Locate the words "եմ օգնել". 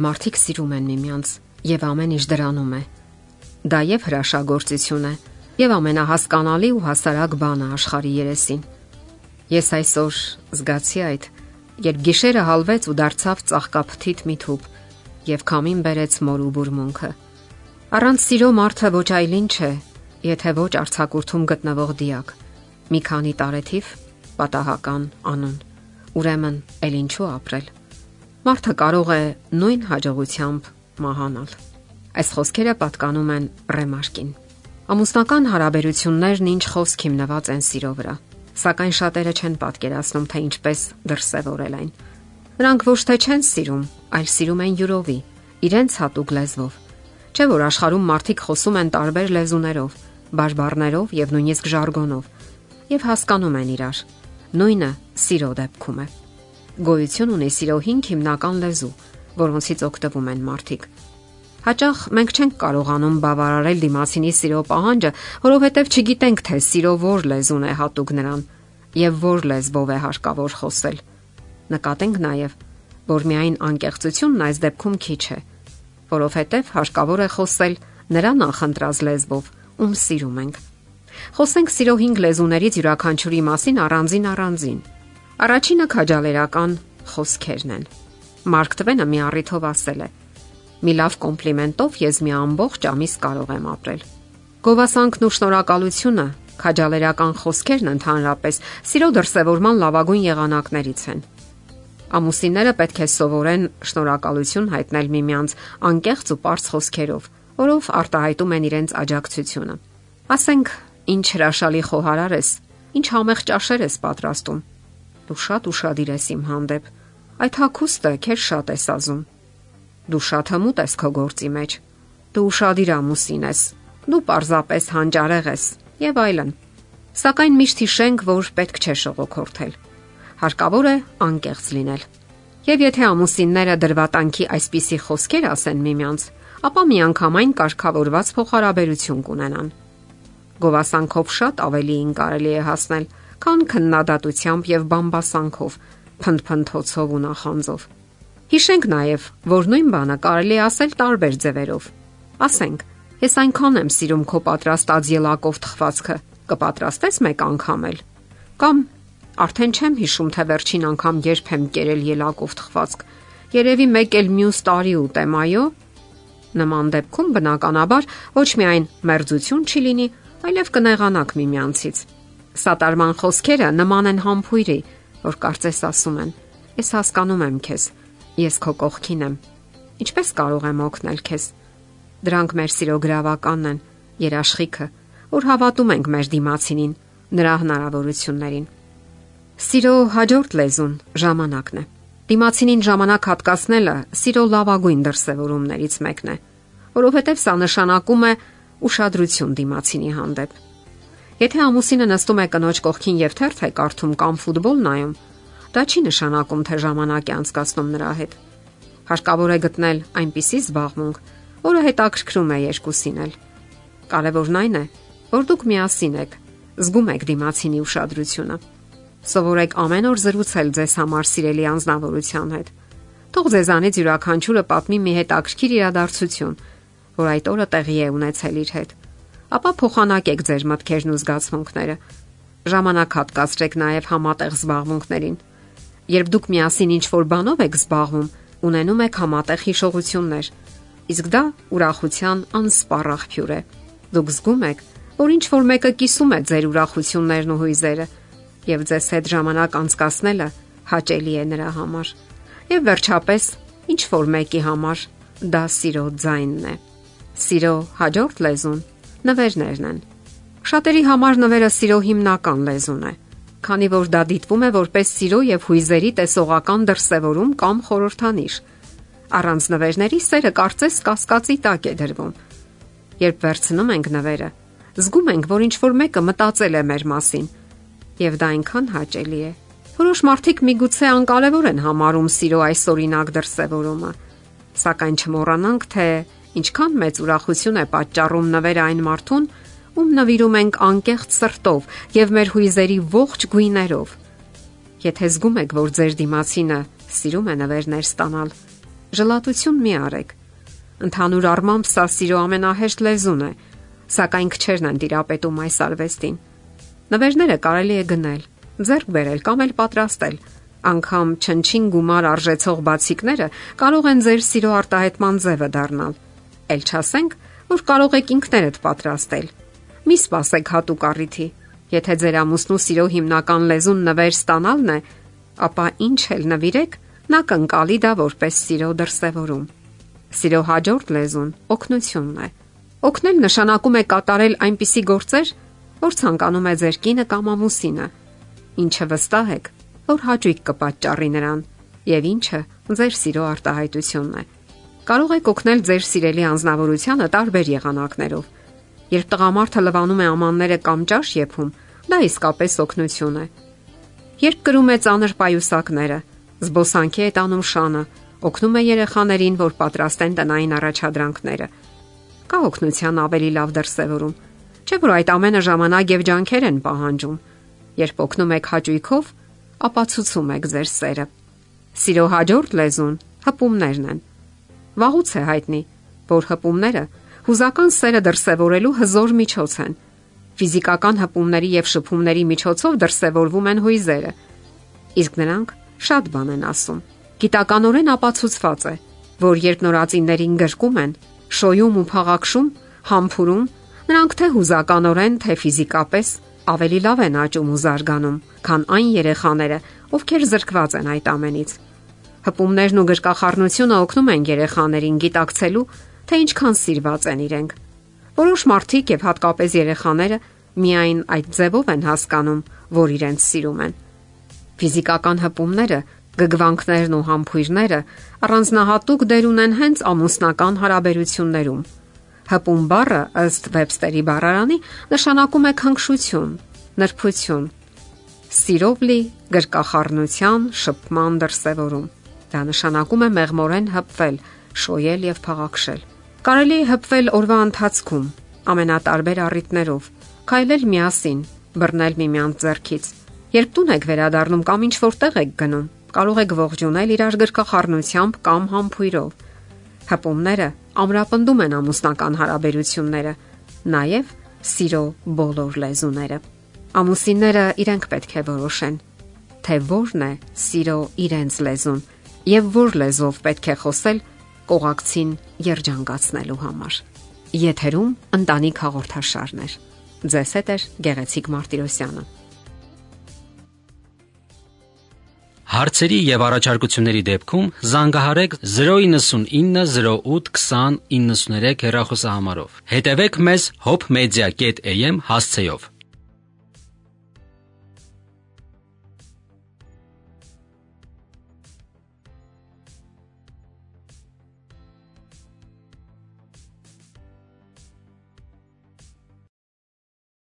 180.70-181.20